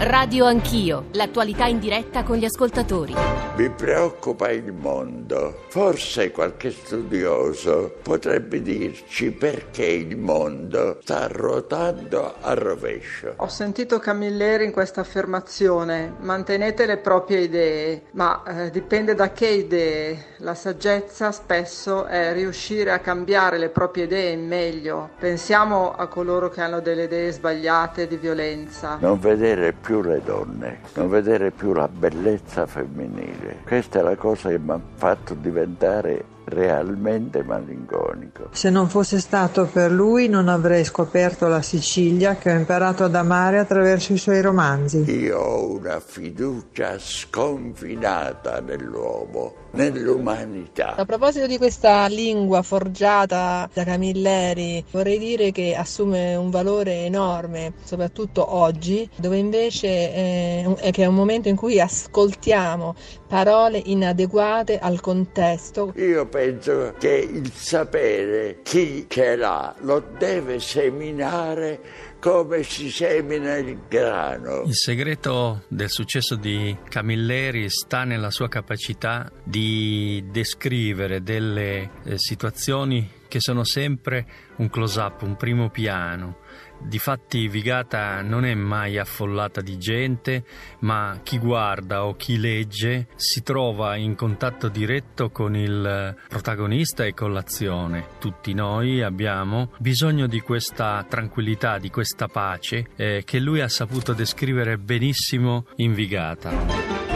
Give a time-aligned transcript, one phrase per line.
[0.00, 3.16] Radio Anch'io, l'attualità in diretta con gli ascoltatori.
[3.56, 5.64] Mi preoccupa il mondo.
[5.70, 13.32] Forse qualche studioso potrebbe dirci perché il mondo sta ruotando a rovescio.
[13.38, 19.48] Ho sentito Camilleri in questa affermazione, mantenete le proprie idee, ma eh, dipende da che
[19.48, 20.26] idee.
[20.38, 25.10] La saggezza spesso è riuscire a cambiare le proprie idee in meglio.
[25.18, 28.98] Pensiamo a coloro che hanno delle idee sbagliate di violenza.
[29.00, 33.62] Non vedere più più le donne, non vedere più la bellezza femminile.
[33.66, 38.48] Questa è la cosa che mi ha fatto diventare realmente malinconico.
[38.52, 43.14] Se non fosse stato per lui non avrei scoperto la Sicilia che ho imparato ad
[43.14, 45.10] amare attraverso i suoi romanzi.
[45.10, 50.94] Io ho una fiducia sconfinata nell'uomo, nell'umanità.
[50.94, 57.74] A proposito di questa lingua forgiata da Camilleri, vorrei dire che assume un valore enorme,
[57.82, 62.94] soprattutto oggi, dove invece è, è che è un momento in cui ascoltiamo
[63.26, 65.92] parole inadeguate al contesto.
[65.96, 71.80] Io penso che il sapere chi ce l'ha lo deve seminare
[72.28, 74.64] come si semina il grano.
[74.64, 83.17] Il segreto del successo di Camilleri sta nella sua capacità di descrivere delle eh, situazioni
[83.28, 84.26] che sono sempre
[84.56, 86.38] un close-up, un primo piano
[86.80, 90.44] Difatti Vigata non è mai affollata di gente,
[90.80, 97.14] ma chi guarda o chi legge si trova in contatto diretto con il protagonista e
[97.14, 98.06] con l'azione.
[98.18, 104.12] Tutti noi abbiamo bisogno di questa tranquillità, di questa pace eh, che lui ha saputo
[104.12, 107.07] descrivere benissimo in Vigata.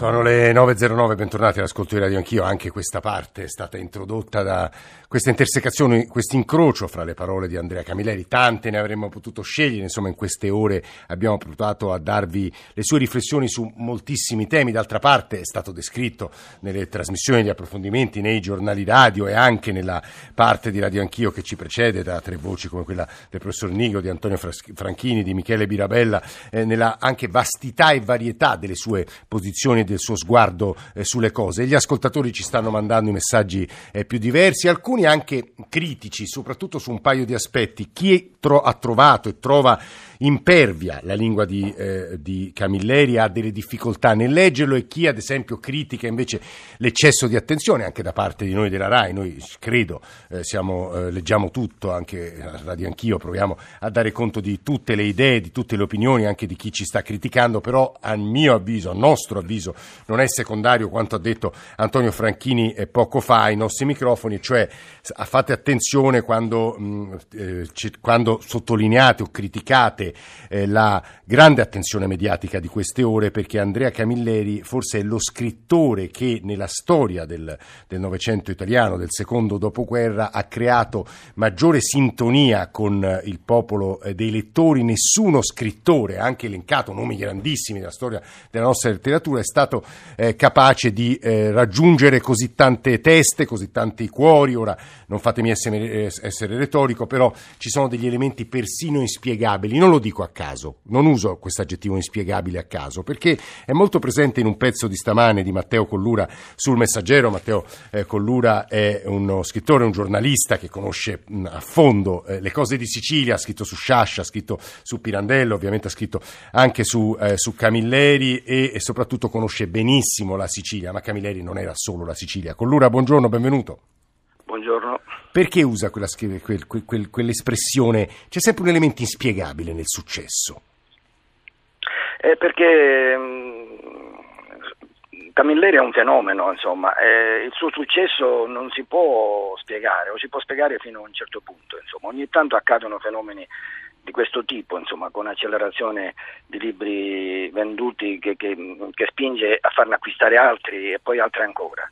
[0.00, 2.42] Sono le 9.09, bentornati all'ascolto di Radio Anch'io.
[2.42, 4.70] Anche questa parte è stata introdotta da
[5.06, 8.26] questa intersecazione, questo incrocio fra le parole di Andrea Camilleri.
[8.26, 12.96] Tante ne avremmo potuto scegliere, insomma in queste ore abbiamo provato a darvi le sue
[12.96, 14.72] riflessioni su moltissimi temi.
[14.72, 16.30] D'altra parte è stato descritto
[16.60, 21.42] nelle trasmissioni, negli approfondimenti, nei giornali radio e anche nella parte di Radio Anch'io che
[21.42, 25.66] ci precede da tre voci come quella del professor Nigo, di Antonio Franchini, di Michele
[25.66, 31.30] Birabella, eh, nella anche vastità e varietà delle sue posizioni del suo sguardo eh, sulle
[31.30, 31.66] cose.
[31.66, 36.90] Gli ascoltatori ci stanno mandando i messaggi eh, più diversi, alcuni anche critici, soprattutto su
[36.90, 37.90] un paio di aspetti.
[37.92, 39.80] Chi tro- ha trovato e trova
[40.22, 45.16] impervia la lingua di, eh, di, Camilleri, ha delle difficoltà nel leggerlo e chi ad
[45.16, 46.40] esempio critica invece
[46.78, 51.10] l'eccesso di attenzione anche da parte di noi della RAI, noi credo eh, siamo, eh,
[51.10, 55.76] leggiamo tutto, anche Radio Anch'io proviamo a dare conto di tutte le idee, di tutte
[55.76, 59.74] le opinioni, anche di chi ci sta criticando, però a mio avviso, a nostro avviso,
[60.06, 64.68] non è secondario quanto ha detto Antonio Franchini poco fa ai nostri microfoni, cioè
[65.02, 67.68] fate attenzione quando, mh, eh,
[68.00, 70.14] quando sottolineate o criticate
[70.48, 76.08] eh, la grande attenzione mediatica di queste ore perché Andrea Camilleri forse è lo scrittore
[76.08, 83.04] che nella storia del, del Novecento italiano, del secondo dopoguerra, ha creato maggiore sintonia con
[83.04, 84.82] eh, il popolo eh, dei lettori.
[84.82, 88.20] Nessuno scrittore, anche elencato nomi grandissimi della storia
[88.50, 89.69] della nostra letteratura, è stato
[90.16, 94.54] eh, capace di eh, raggiungere così tante teste, così tanti cuori.
[94.54, 94.76] Ora
[95.06, 99.78] non fatemi essere, eh, essere retorico, però ci sono degli elementi persino inspiegabili.
[99.78, 103.98] Non lo dico a caso, non uso questo aggettivo inspiegabile a caso, perché è molto
[103.98, 107.30] presente in un pezzo di stamane di Matteo Collura sul Messaggero.
[107.30, 112.50] Matteo eh, Collura è uno scrittore, un giornalista che conosce mh, a fondo eh, le
[112.50, 116.20] cose di Sicilia, ha scritto su Sciascia, ha scritto su Pirandello, ovviamente ha scritto
[116.52, 121.58] anche su, eh, su Camilleri e, e soprattutto conosce benissimo la Sicilia, ma Camilleri non
[121.58, 122.54] era solo la Sicilia.
[122.54, 123.78] Collura, buongiorno, benvenuto.
[124.44, 125.00] Buongiorno.
[125.32, 126.06] Perché usa quella,
[126.42, 128.08] quel, quel, quell'espressione?
[128.28, 130.62] C'è sempre un elemento inspiegabile nel successo.
[132.20, 133.60] Eh, perché mm,
[135.32, 140.28] Camilleri è un fenomeno, insomma, eh, il suo successo non si può spiegare o si
[140.28, 142.08] può spiegare fino a un certo punto, insomma.
[142.12, 143.46] ogni tanto accadono fenomeni
[144.02, 146.14] di questo tipo, insomma, con accelerazione
[146.46, 148.56] di libri venduti che, che,
[148.92, 151.88] che spinge a farne acquistare altri e poi altri ancora.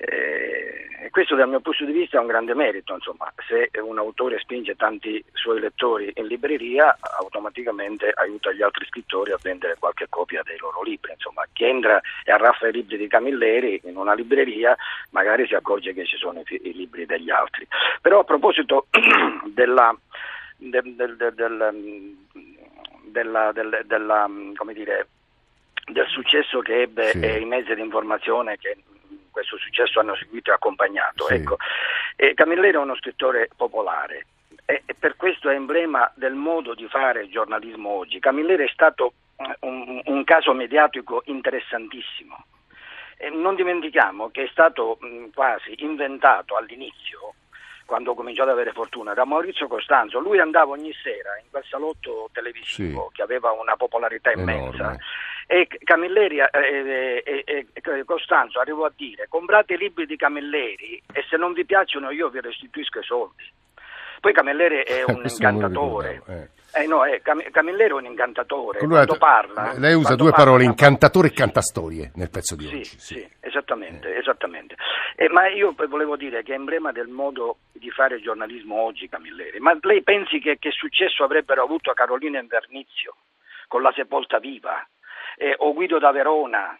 [0.00, 4.38] Eh, questo dal mio punto di vista è un grande merito, insomma, se un autore
[4.38, 10.42] spinge tanti suoi lettori in libreria automaticamente aiuta gli altri scrittori a vendere qualche copia
[10.44, 14.76] dei loro libri, insomma, chi entra e arraffa i libri di Camilleri in una libreria
[15.10, 17.66] magari si accorge che ci sono i, i libri degli altri.
[18.00, 18.86] Però a proposito
[19.46, 19.96] della,
[20.58, 22.16] del, del, del,
[23.04, 24.30] della, della
[24.72, 25.08] dire,
[25.86, 27.40] del successo che ebbe sì.
[27.40, 28.76] i mezzi di informazione che
[29.30, 31.24] questo successo hanno seguito e accompagnato.
[31.26, 31.34] Sì.
[31.34, 31.56] Ecco.
[32.16, 34.26] E Camilleri è uno scrittore popolare,
[34.64, 38.18] e per questo è emblema del modo di fare giornalismo oggi.
[38.18, 42.44] Camilleri è stato eh, un, un caso mediatico interessantissimo.
[43.16, 47.34] E non dimentichiamo che è stato mh, quasi inventato all'inizio
[47.88, 50.18] quando ho cominciato ad avere fortuna, da Maurizio Costanzo.
[50.18, 53.14] Lui andava ogni sera in quel salotto televisivo sì.
[53.14, 54.98] che aveva una popolarità immensa Enorme.
[55.46, 61.24] e Camilleri e, e, e, Costanzo arrivò a dire comprate i libri di Camilleri e
[61.30, 63.50] se non vi piacciono io vi restituisco i soldi.
[64.20, 66.22] Poi Camilleri è un incantatore.
[66.26, 66.48] Eh.
[66.74, 69.72] Eh no, eh, Cam- Camilleri è un incantatore, quando parla...
[69.78, 72.84] Lei usa due parla, parole, incantatore e cantastorie, nel pezzo di sì, oggi.
[72.84, 74.18] Sì, sì esattamente, eh.
[74.18, 74.76] esattamente.
[75.16, 79.58] Eh, ma io volevo dire che è emblema del modo di fare giornalismo oggi Camilleri.
[79.60, 83.16] Ma lei pensi che, che successo avrebbero avuto Carolina Invernizio
[83.66, 84.86] con la sepolta viva?
[85.38, 86.76] Eh, o Guido da Verona,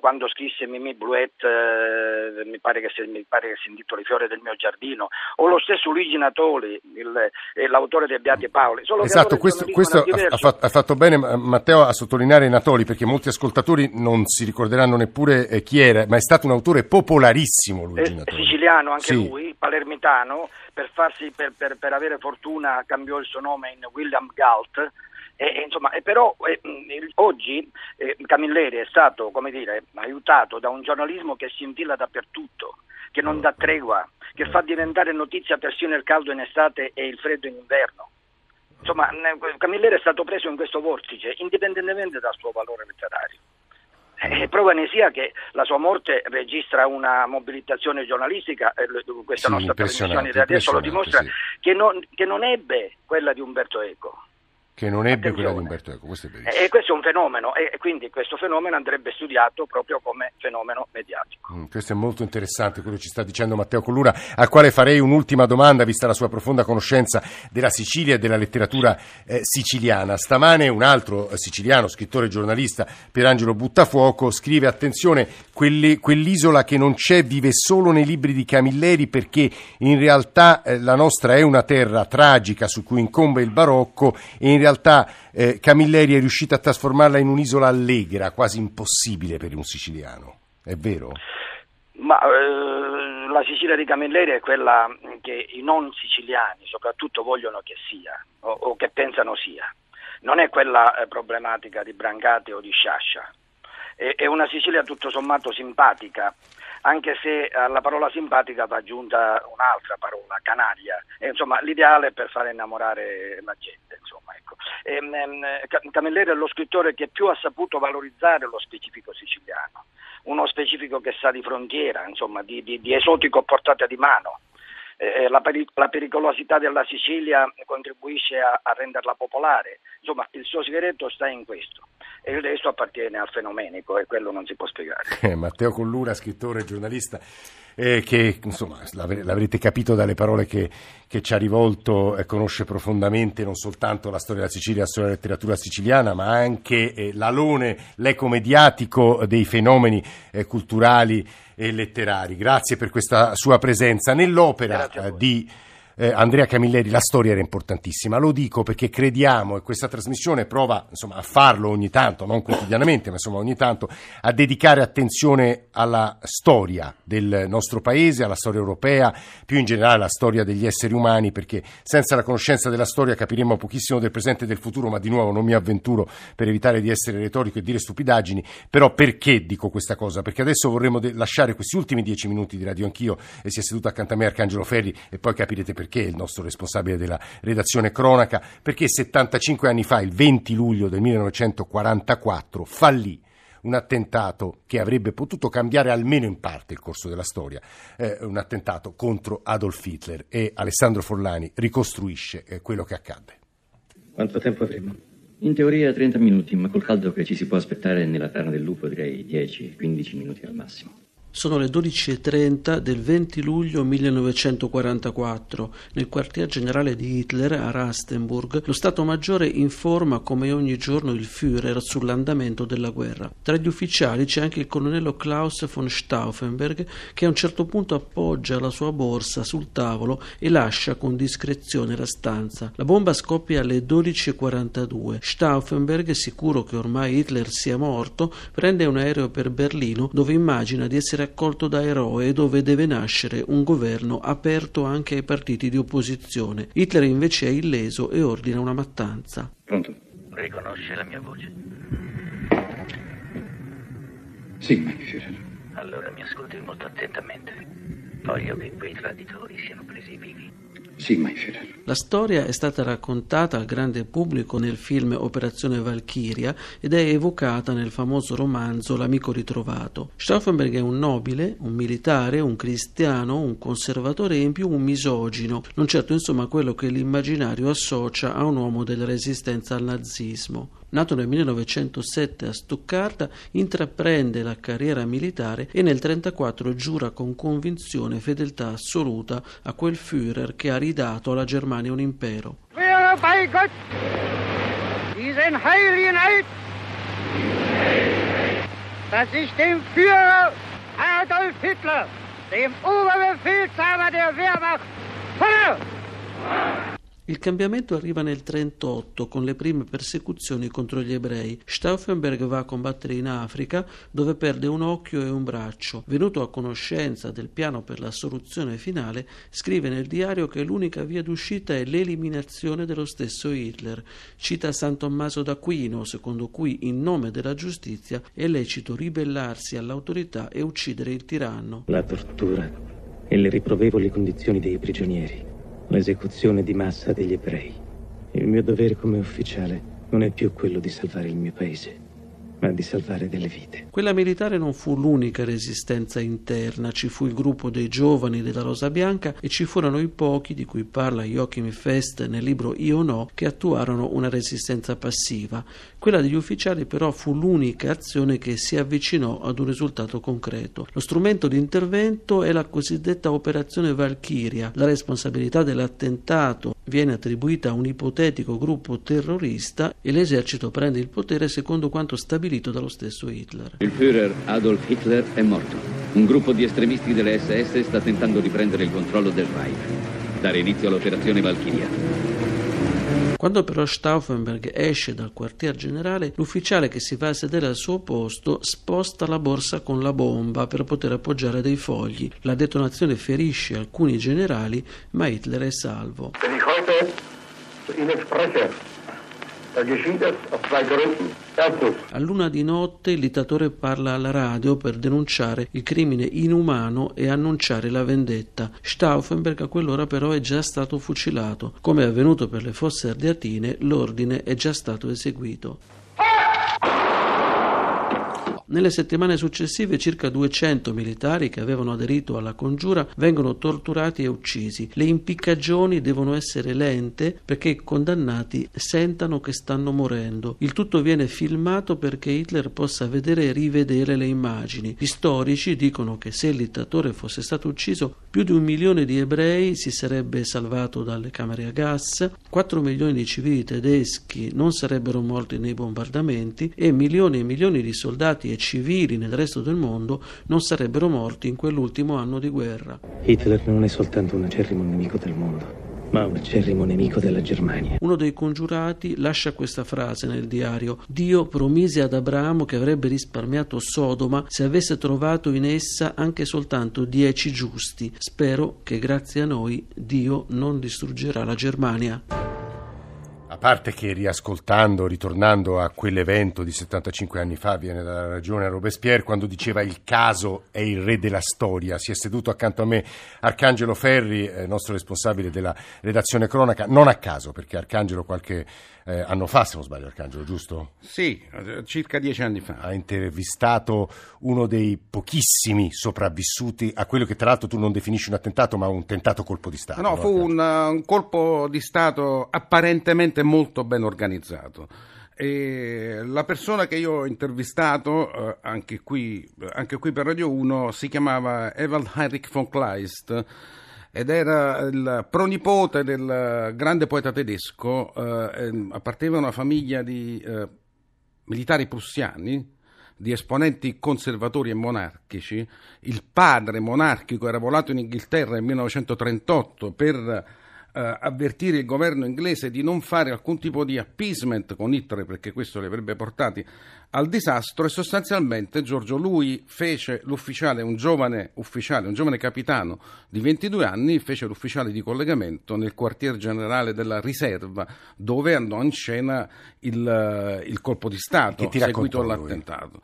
[0.00, 4.38] quando scrisse Mimì Bluet, eh, mi, pare che, mi pare che si intitoli Fiore del
[4.42, 8.84] mio giardino, o lo stesso Luigi Natoli, il, eh, l'autore dei Beati Paoli.
[8.84, 13.28] Solo esatto, questo, questo ha, fatto, ha, fatto bene Matteo a sottolineare Natoli, perché molti
[13.28, 18.14] ascoltatori non si ricorderanno neppure eh, chi era, ma è stato un autore popolarissimo Luigi
[18.14, 18.44] Natoli.
[18.44, 19.28] Siciliano anche sì.
[19.28, 24.30] lui, palermitano, per, farsi, per, per, per avere fortuna cambiò il suo nome in William
[24.32, 24.92] Galt,
[25.36, 26.60] eh, insomma, eh, però eh,
[27.16, 32.78] oggi eh, Camilleri è stato dire, aiutato da un giornalismo che si infila dappertutto,
[33.10, 37.18] che non dà tregua, che fa diventare notizia persino il caldo in estate e il
[37.18, 38.10] freddo in inverno.
[38.78, 39.10] Insomma,
[39.58, 43.38] Camilleri è stato preso in questo vortice, indipendentemente dal suo valore letterario.
[44.18, 48.72] E eh, prova ne sia che la sua morte registra una mobilitazione giornalistica,
[49.24, 51.30] questa sì, nostra trasmissione di adesso lo dimostra, sì.
[51.60, 54.25] che, non, che non ebbe quella di Umberto Eco
[54.76, 56.62] che non ebbe quella di Umberto Eco, questo è verissimo.
[56.62, 61.54] E questo è un fenomeno e quindi questo fenomeno andrebbe studiato proprio come fenomeno mediatico.
[61.54, 64.98] Mm, questo è molto interessante quello che ci sta dicendo Matteo Collura, al quale farei
[64.98, 70.18] un'ultima domanda vista la sua profonda conoscenza della Sicilia e della letteratura eh, siciliana.
[70.18, 76.76] Stamane un altro eh, siciliano, scrittore e giornalista, Pierangelo Buttafuoco, scrive attenzione, quelli, quell'isola che
[76.76, 81.40] non c'è vive solo nei libri di Camilleri perché in realtà eh, la nostra è
[81.40, 84.64] una terra tragica su cui incombe il barocco e in realtà
[85.32, 90.38] eh, Camilleri è riuscito a trasformarla in un'isola allegra, quasi impossibile per un siciliano.
[90.64, 91.12] È vero?
[91.92, 94.88] Ma eh, la Sicilia di Camilleri è quella
[95.20, 99.72] che i non siciliani soprattutto vogliono che sia o, o che pensano sia.
[100.20, 103.30] Non è quella eh, problematica di Brancate o di Sciascia.
[103.96, 106.34] È, una Sicilia tutto sommato simpatica,
[106.82, 111.02] anche se alla parola simpatica va aggiunta un'altra parola, canaglia.
[111.18, 113.96] E, insomma, l'ideale è per fare innamorare la gente.
[113.98, 114.56] Insomma, ecco.
[114.82, 119.86] e, ehm, Camilleri è lo scrittore che più ha saputo valorizzare lo specifico siciliano,
[120.24, 124.40] uno specifico che sa di frontiera, insomma, di, di, di esotico portata di mano.
[124.98, 129.80] Eh, la, peri- la, pericolosità della Sicilia contribuisce a, a renderla popolare.
[130.00, 131.86] Insomma, il suo segreto sta in questo
[132.28, 135.04] e il resto appartiene al fenomenico e quello non si può spiegare.
[135.20, 137.20] Eh, Matteo Collura, scrittore e giornalista,
[137.76, 140.68] eh, che insomma l'avrete capito dalle parole che,
[141.06, 145.10] che ci ha rivolto, eh, conosce profondamente non soltanto la storia della Sicilia, la storia
[145.10, 150.02] della letteratura siciliana, ma anche eh, l'alone, l'eco mediatico dei fenomeni
[150.32, 151.24] eh, culturali
[151.54, 152.34] e letterari.
[152.34, 154.14] Grazie per questa sua presenza.
[154.14, 155.48] Nell'opera eh, di
[155.98, 158.18] eh, Andrea Camilleri, la storia era importantissima.
[158.18, 163.08] Lo dico perché crediamo e questa trasmissione prova insomma, a farlo ogni tanto, non quotidianamente,
[163.08, 163.88] ma insomma ogni tanto,
[164.20, 169.14] a dedicare attenzione alla storia del nostro paese, alla storia europea,
[169.46, 173.56] più in generale alla storia degli esseri umani, perché senza la conoscenza della storia capiremo
[173.56, 176.90] pochissimo del presente e del futuro, ma di nuovo non mi avventuro per evitare di
[176.90, 178.44] essere retorico e dire stupidaggini.
[178.68, 180.20] Però perché dico questa cosa?
[180.20, 183.62] Perché adesso vorremmo de- lasciare questi ultimi dieci minuti di Radio Anch'io e si è
[183.62, 187.18] seduto accanto a me Arcangelo Ferri e poi capirete perché perché il nostro responsabile della
[187.40, 193.20] redazione cronaca, perché 75 anni fa, il 20 luglio del 1944, fallì
[193.62, 197.60] un attentato che avrebbe potuto cambiare almeno in parte il corso della storia,
[197.96, 203.38] eh, un attentato contro Adolf Hitler e Alessandro Forlani ricostruisce eh, quello che accadde.
[204.12, 204.94] Quanto tempo avremo?
[205.40, 208.62] In teoria 30 minuti, ma col caldo che ci si può aspettare nella Tana del
[208.62, 211.05] Lupo direi 10-15 minuti al massimo.
[211.36, 215.74] Sono le 12.30 del 20 luglio 1944.
[215.92, 221.26] Nel quartier generale di Hitler a Rastenburg lo Stato Maggiore informa come ogni giorno il
[221.26, 223.30] Führer sull'andamento della guerra.
[223.42, 227.94] Tra gli ufficiali c'è anche il colonnello Klaus von Stauffenberg che a un certo punto
[227.94, 232.72] appoggia la sua borsa sul tavolo e lascia con discrezione la stanza.
[232.76, 235.18] La bomba scoppia alle 12.42.
[235.20, 240.96] Stauffenberg, sicuro che ormai Hitler sia morto, prende un aereo per Berlino dove immagina di
[240.96, 245.76] essere accolto da eroe e dove deve nascere un governo aperto anche ai partiti di
[245.76, 246.68] opposizione.
[246.72, 249.50] Hitler invece è illeso e ordina una mattanza.
[249.64, 249.94] Pronto?
[250.30, 251.52] Riconosce la mia voce?
[254.58, 255.34] Sì, Führer.
[255.74, 257.52] Allora mi ascolti molto attentamente.
[258.22, 260.55] Voglio che quei traditori siano presi vivi.
[260.96, 261.76] Sì, mein Führer.
[261.84, 267.72] La storia è stata raccontata al grande pubblico nel film Operazione Valchiria ed è evocata
[267.72, 270.10] nel famoso romanzo L'amico ritrovato.
[270.16, 275.62] Stauffenberg è un nobile, un militare, un cristiano, un conservatore e in più un misogino,
[275.74, 280.70] non certo insomma quello che l'immaginario associa a un uomo della resistenza al nazismo.
[280.88, 288.20] Nato nel 1907 a Stoccarda, intraprende la carriera militare e nel 1934 giura con convinzione
[288.20, 292.56] fedeltà assoluta a quel Führer che ha ridato alla Germania un impero.
[292.96, 293.70] schwöre bei Gott,
[295.14, 296.44] diesen heiligen Eid,
[299.10, 300.52] dass ich dem Führer
[300.98, 302.06] Adolf Hitler,
[302.50, 304.84] dem Oberbefehlshaber der Wehrmacht,
[305.38, 305.78] volle
[307.28, 311.60] Il cambiamento arriva nel 1938 con le prime persecuzioni contro gli ebrei.
[311.64, 316.04] Stauffenberg va a combattere in Africa dove perde un occhio e un braccio.
[316.06, 321.20] Venuto a conoscenza del piano per la soluzione finale, scrive nel diario che l'unica via
[321.20, 324.04] d'uscita è l'eliminazione dello stesso Hitler.
[324.36, 330.62] Cita San Tommaso d'Aquino, secondo cui in nome della giustizia è lecito ribellarsi all'autorità e
[330.62, 331.82] uccidere il tiranno.
[331.86, 332.70] La tortura
[333.26, 335.55] e le riprovevoli condizioni dei prigionieri.
[335.96, 337.74] L'esecuzione di massa degli ebrei.
[338.32, 342.05] Il mio dovere come ufficiale non è più quello di salvare il mio paese,
[342.58, 343.88] ma di salvare delle vite.
[343.90, 348.90] Quella militare non fu l'unica resistenza interna, ci fu il gruppo dei giovani della Rosa
[348.90, 353.28] Bianca e ci furono i pochi di cui parla Joachim Fest nel libro Io no,
[353.34, 355.64] che attuarono una resistenza passiva.
[355.98, 360.86] Quella degli ufficiali però fu l'unica azione che si avvicinò ad un risultato concreto.
[360.92, 364.72] Lo strumento di intervento è la cosiddetta operazione Valchiria.
[364.74, 371.48] La responsabilità dell'attentato viene attribuita a un ipotetico gruppo terrorista e l'esercito prende il potere
[371.48, 373.72] secondo quanto stabilito dallo stesso Hitler.
[373.78, 375.76] Il Führer Adolf Hitler è morto.
[376.12, 380.40] Un gruppo di estremisti delle SS sta tentando di prendere il controllo del Reich.
[380.40, 381.88] Dare inizio all'operazione Valchiria.
[383.36, 387.98] Quando però Stauffenberg esce dal quartier generale, l'ufficiale che si va a sedere al suo
[387.98, 392.30] posto sposta la borsa con la bomba per poter appoggiare dei fogli.
[392.42, 396.32] La detonazione ferisce alcuni generali, ma Hitler è salvo.
[399.84, 400.22] Geschieht
[402.10, 407.28] A luna di notte il dittatore parla alla radio per denunciare il crimine inumano e
[407.28, 408.70] annunciare la vendetta.
[408.82, 411.72] Stauffenberg a quell'ora però è già stato fucilato.
[411.80, 415.95] Come è avvenuto per le fosse ardeatine, l'ordine è già stato eseguito.
[418.68, 424.90] Nelle settimane successive circa 200 militari che avevano aderito alla congiura vengono torturati e uccisi.
[424.94, 430.56] Le impiccagioni devono essere lente perché i condannati sentano che stanno morendo.
[430.58, 434.96] Il tutto viene filmato perché Hitler possa vedere e rivedere le immagini.
[434.98, 439.18] Gli storici dicono che se il dittatore fosse stato ucciso, più di un milione di
[439.18, 445.20] ebrei si sarebbe salvato dalle camere a gas, 4 milioni di civili tedeschi non sarebbero
[445.20, 450.22] morti nei bombardamenti e milioni e milioni di soldati e civili nel resto del mondo
[450.46, 452.98] non sarebbero morti in quell'ultimo anno di guerra.
[453.22, 455.64] Hitler non è soltanto un acerrimo nemico del mondo,
[456.10, 457.96] ma un acerrimo nemico della Germania.
[458.00, 463.78] Uno dei congiurati lascia questa frase nel diario: Dio promise ad Abramo che avrebbe risparmiato
[463.78, 468.12] Sodoma se avesse trovato in essa anche soltanto dieci giusti.
[468.18, 472.55] Spero che grazie a noi Dio non distruggerà la Germania.
[473.56, 478.68] A parte che riascoltando, ritornando a quell'evento di 75 anni fa, viene dalla ragione a
[478.68, 481.96] Robespierre quando diceva il caso è il re della storia.
[481.96, 483.02] Si è seduto accanto a me
[483.40, 488.66] Arcangelo Ferri, eh, nostro responsabile della redazione cronaca, non a caso, perché Arcangelo qualche
[489.08, 490.90] eh, anno fa, se non sbaglio Arcangelo, giusto?
[490.98, 492.78] Sì, eh, circa dieci anni fa.
[492.80, 494.10] Ha intervistato
[494.40, 498.88] uno dei pochissimi sopravvissuti a quello che tra l'altro tu non definisci un attentato, ma
[498.88, 500.02] un tentato colpo di Stato.
[500.02, 504.88] No, no, fu un, uh, un colpo di Stato apparentemente molto ben organizzato.
[505.38, 510.92] E la persona che io ho intervistato, eh, anche, qui, anche qui per Radio 1,
[510.92, 513.44] si chiamava Ewald Heinrich von Kleist
[514.10, 520.66] ed era il pronipote del grande poeta tedesco, eh, apparteneva a una famiglia di eh,
[521.44, 522.74] militari prussiani,
[523.14, 525.68] di esponenti conservatori e monarchici.
[526.00, 530.44] Il padre monarchico era volato in Inghilterra nel 1938 per
[530.96, 535.52] eh, avvertire il governo inglese di non fare alcun tipo di appeasement con Hitler perché
[535.52, 536.64] questo li avrebbe portati
[537.10, 542.98] al disastro e sostanzialmente Giorgio lui fece l'ufficiale, un giovane ufficiale, un giovane capitano
[543.28, 547.86] di 22 anni, fece l'ufficiale di collegamento nel quartier generale della riserva
[548.16, 549.46] dove andò in scena
[549.80, 553.02] il, il colpo di Stato seguito all'attentato.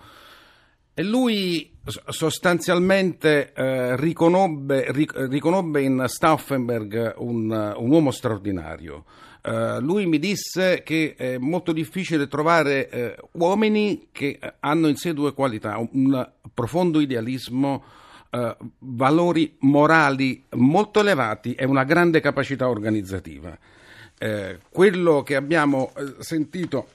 [0.94, 1.70] E lui
[2.08, 9.04] sostanzialmente eh, riconobbe, riconobbe, in Stauffenberg un, un uomo straordinario.
[9.42, 15.12] Uh, lui mi disse che è molto difficile trovare uh, uomini che hanno in sé
[15.14, 17.82] due qualità, un profondo idealismo,
[18.30, 23.58] uh, valori morali molto elevati e una grande capacità organizzativa.
[24.70, 26.86] quello che abbiamo sentito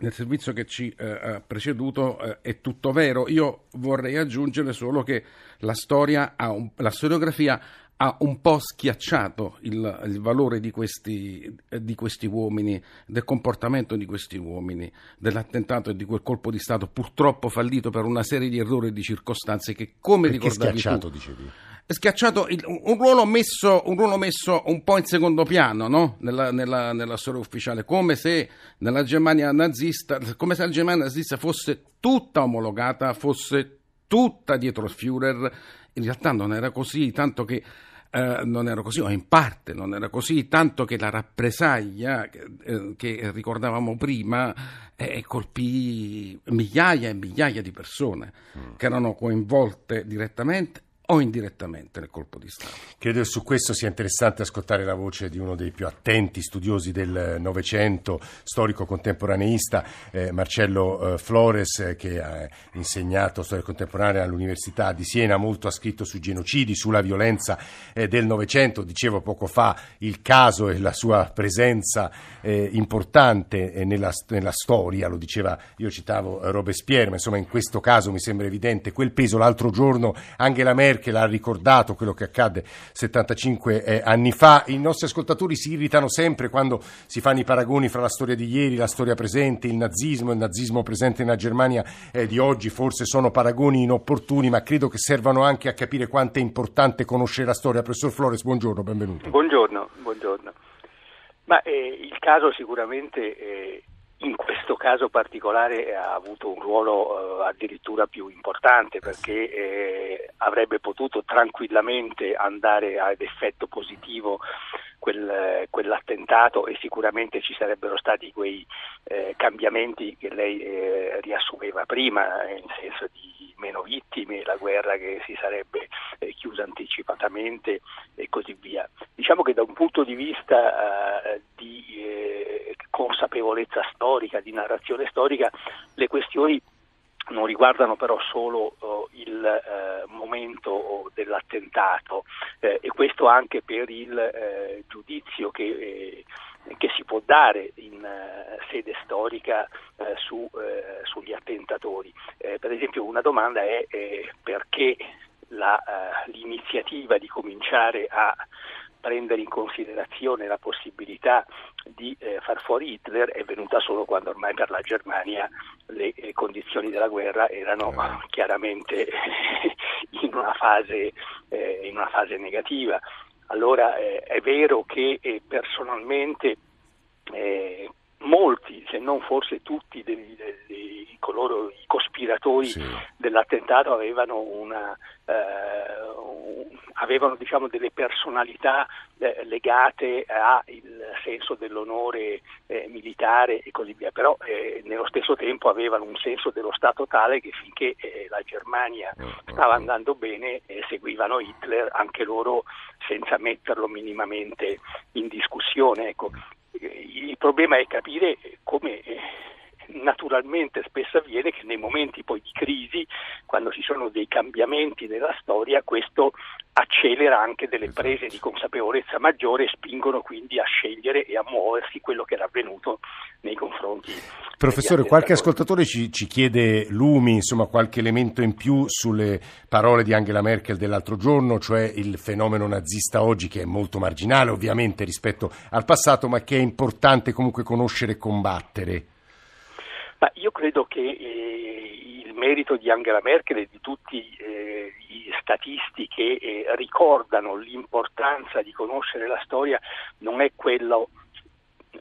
[0.00, 3.28] nel servizio che ci eh, ha preceduto eh, è tutto vero.
[3.28, 5.24] Io vorrei aggiungere solo che
[5.58, 7.60] la storia ha un, la storiografia
[8.00, 14.06] ha un po' schiacciato il, il valore di questi, di questi, uomini, del comportamento di
[14.06, 18.58] questi uomini, dell'attentato e di quel colpo di Stato purtroppo fallito per una serie di
[18.58, 21.50] errori e di circostanze che, come Perché ricordavi schiacciato, tu, dicevi?
[21.94, 26.16] Schiacciato il, un, ruolo messo, un, ruolo messo, un po' in secondo piano no?
[26.20, 31.38] nella, nella, nella, storia ufficiale, come se nella Germania nazista, come se la Germania nazista
[31.38, 35.52] fosse tutta omologata, fosse tutta dietro il Führer.
[35.94, 37.62] In realtà non era così, tanto che
[38.10, 42.94] eh, non era così, o in parte non era così, tanto che la rappresaglia eh,
[42.96, 44.54] che ricordavamo prima
[44.94, 48.76] eh, colpì migliaia e migliaia di persone mm.
[48.76, 52.72] che erano coinvolte direttamente o indirettamente nel colpo di Stato.
[52.98, 56.92] Credo che su questo sia interessante ascoltare la voce di uno dei più attenti studiosi
[56.92, 64.92] del Novecento, storico contemporaneista, eh, Marcello eh, Flores, eh, che ha insegnato storia contemporanea all'Università
[64.92, 67.58] di Siena, molto ha scritto sui genocidi, sulla violenza
[67.94, 68.82] eh, del Novecento.
[68.82, 72.10] Dicevo poco fa il caso e la sua presenza
[72.42, 78.12] eh, importante nella, nella, storia, lo diceva, io citavo Robespierre, ma insomma in questo caso
[78.12, 79.38] mi sembra evidente quel peso.
[79.38, 84.64] L'altro giorno Angela Merkel Merkel ha ricordato quello che accadde 75 eh, anni fa.
[84.66, 88.46] I nostri ascoltatori si irritano sempre quando si fanno i paragoni fra la storia di
[88.46, 92.68] ieri, la storia presente, il nazismo, il nazismo presente nella Germania eh, di oggi.
[92.68, 97.46] Forse sono paragoni inopportuni, ma credo che servano anche a capire quanto è importante conoscere
[97.46, 97.82] la storia.
[97.82, 99.30] Professor Flores, buongiorno, benvenuto.
[99.30, 100.52] Buongiorno, buongiorno.
[101.44, 103.82] Ma eh, il caso sicuramente eh,
[104.18, 110.80] in questo caso particolare ha avuto un ruolo eh, addirittura più importante perché eh, avrebbe
[110.80, 114.40] potuto tranquillamente andare ad effetto positivo
[114.98, 118.66] quel, quell'attentato e sicuramente ci sarebbero stati quei
[119.04, 125.20] eh, cambiamenti che lei eh, riassumeva prima, nel senso di meno vittime, la guerra che
[125.24, 127.80] si sarebbe eh, chiusa anticipatamente
[128.14, 128.88] e così via.
[129.14, 135.50] Diciamo che da un punto di vista eh, di eh, consapevolezza storica, di narrazione storica,
[135.94, 136.60] le questioni
[137.30, 139.60] non riguardano però solo uh, il
[140.06, 142.24] momento dell'attentato
[142.60, 148.06] eh, e questo anche per il eh, giudizio che, eh, che, si può dare in
[148.70, 149.68] sede storica
[150.16, 150.48] su,
[151.04, 152.12] sugli attentatori.
[152.36, 153.86] per esempio una domanda è
[154.42, 154.96] perché
[155.48, 155.82] la,
[156.26, 158.34] l'iniziativa di cominciare a
[159.00, 161.44] prendere in considerazione la possibilità
[161.84, 165.48] di eh, far fuori Hitler è venuta solo quando ormai per la Germania
[165.86, 168.26] le eh, condizioni della guerra erano eh.
[168.28, 169.08] chiaramente
[170.22, 171.12] in una, fase,
[171.48, 173.00] eh, in, una fase, negativa.
[173.46, 176.56] Allora eh, è vero che eh, personalmente
[178.18, 182.82] molti, se non forse tutti, dei, dei, coloro, i cospiratori sì.
[183.16, 184.96] dell'attentato avevano una,
[187.00, 188.86] avevano diciamo, delle personalità
[189.18, 190.64] eh, legate al
[191.22, 196.50] senso dell'onore eh, militare e così via, però eh, nello stesso tempo avevano un senso
[196.50, 199.80] dello Stato tale che finché eh, la Germania mm, mm, stava mm.
[199.80, 202.64] andando bene eh, seguivano Hitler anche loro
[203.06, 204.78] senza metterlo minimamente
[205.12, 206.08] in discussione.
[206.08, 206.30] Ecco.
[206.80, 209.20] Il problema è capire come eh,
[209.88, 213.06] naturalmente spesso avviene che nei momenti poi di crisi,
[213.46, 216.32] quando ci sono dei cambiamenti nella storia, questo
[216.72, 218.02] accelera anche delle esatto.
[218.02, 222.44] prese di consapevolezza maggiore e spingono quindi a scegliere e a muoversi quello che era
[222.44, 223.00] avvenuto
[223.40, 224.12] nei confronti.
[224.56, 230.12] Professore, qualche ascoltatore ci, ci, chiede lumi, insomma qualche elemento in più sulle parole di
[230.12, 235.50] Angela Merkel dell'altro giorno, cioè il fenomeno nazista oggi che è molto marginale ovviamente rispetto
[235.70, 239.06] al passato, ma che è importante comunque conoscere e combattere.
[240.18, 245.30] Ma io credo che eh, il merito di Angela Merkel e di tutti eh, gli
[245.40, 249.80] statisti che eh, ricordano l'importanza di conoscere la storia
[250.18, 251.08] non è quello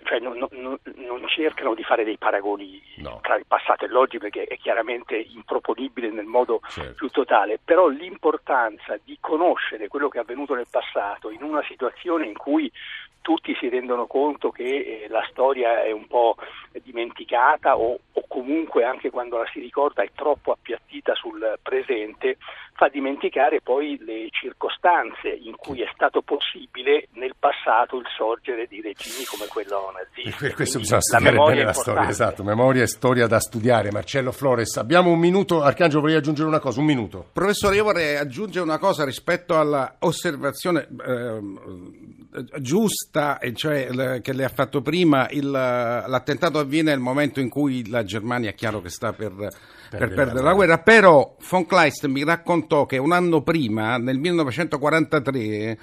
[0.03, 3.19] cioè non, non, non, cercano di fare dei paragoni no.
[3.21, 6.93] tra il passato e l'oggi perché è chiaramente improponibile nel modo certo.
[6.93, 12.25] più totale, però l'importanza di conoscere quello che è avvenuto nel passato in una situazione
[12.25, 12.71] in cui
[13.27, 14.63] tutti si rendono conto che
[15.03, 16.37] eh, la storia è un po'
[16.81, 22.37] dimenticata o, o, comunque anche quando la si ricorda è troppo appiattita sul presente,
[22.71, 28.79] fa dimenticare poi le circostanze in cui è stato possibile nel passato il sorgere di
[28.79, 30.37] regimi come quello nazista.
[30.39, 33.91] Per questo Quindi bisogna studiare bene la storia, esatto, memoria e storia da studiare.
[33.91, 37.27] Marcello Flores, abbiamo un minuto, Arcangelo vorrei aggiungere una cosa, un minuto.
[37.33, 41.39] Professore, io vorrei aggiungere una cosa rispetto all'osservazione eh,
[42.59, 48.03] giusta, cioè che le ha fatto prima, il, l'attentato avviene nel momento in cui la
[48.03, 49.49] Germania è chiaro che sta per, per
[49.89, 55.77] perdere, perdere la guerra, però von Kleist mi raccontò che un anno prima, nel 1943,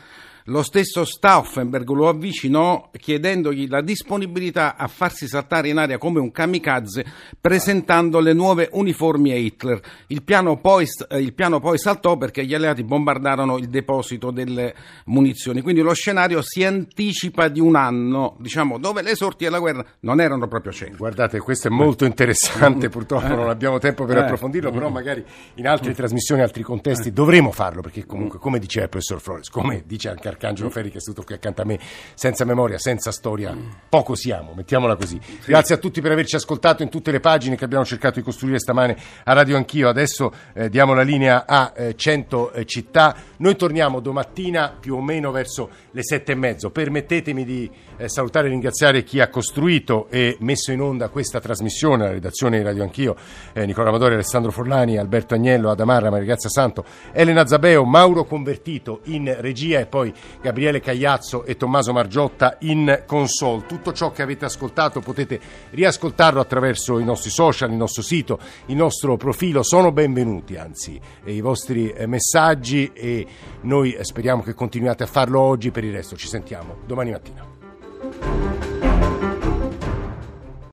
[0.49, 6.31] lo stesso Stauffenberg lo avvicinò chiedendogli la disponibilità a farsi saltare in aria come un
[6.31, 7.05] kamikaze
[7.41, 9.81] presentando le nuove uniformi a Hitler.
[10.09, 14.75] Il piano poi, eh, il piano poi saltò perché gli alleati bombardarono il deposito delle
[15.07, 15.63] munizioni.
[15.63, 20.21] Quindi lo scenario si anticipa di un anno, diciamo, dove le sorti della guerra non
[20.21, 20.97] erano proprio certe.
[20.97, 24.21] Guardate, questo è molto interessante, purtroppo non abbiamo tempo per eh.
[24.21, 28.91] approfondirlo, però magari in altre trasmissioni, altri contesti dovremo farlo, perché comunque, come diceva il
[28.91, 31.79] professor Flores, come dice anche Arcangelo Ferri che è seduto qui accanto a me,
[32.15, 33.57] senza memoria, senza storia,
[33.89, 35.19] poco siamo, mettiamola così.
[35.47, 38.59] Grazie a tutti per averci ascoltato in tutte le pagine che abbiamo cercato di costruire
[38.59, 39.89] stamane a Radio Anch'io.
[39.89, 43.17] Adesso eh, diamo la linea a eh, 100 eh, città.
[43.39, 46.71] Noi torniamo domattina più o meno verso le sette e mezzo.
[46.71, 52.05] Permettetemi di eh, salutare e ringraziare chi ha costruito e messo in onda questa trasmissione,
[52.05, 53.17] la redazione di Radio Anch'io,
[53.53, 59.01] eh, Nicola Amadori, Alessandro Forlani, Alberto Agnello, Adamarra, Maria Grazia Santo, Elena Zabeo, Mauro Convertito
[59.05, 63.65] in regia e poi Gabriele Cagliazzo e Tommaso Margiotta in console.
[63.67, 68.77] Tutto ciò che avete ascoltato potete riascoltarlo attraverso i nostri social, il nostro sito, il
[68.77, 69.63] nostro profilo.
[69.63, 73.27] Sono benvenuti, anzi, i vostri eh, messaggi e
[73.63, 75.71] noi speriamo che continuiate a farlo oggi.
[75.71, 77.54] Per il resto ci sentiamo domani mattina.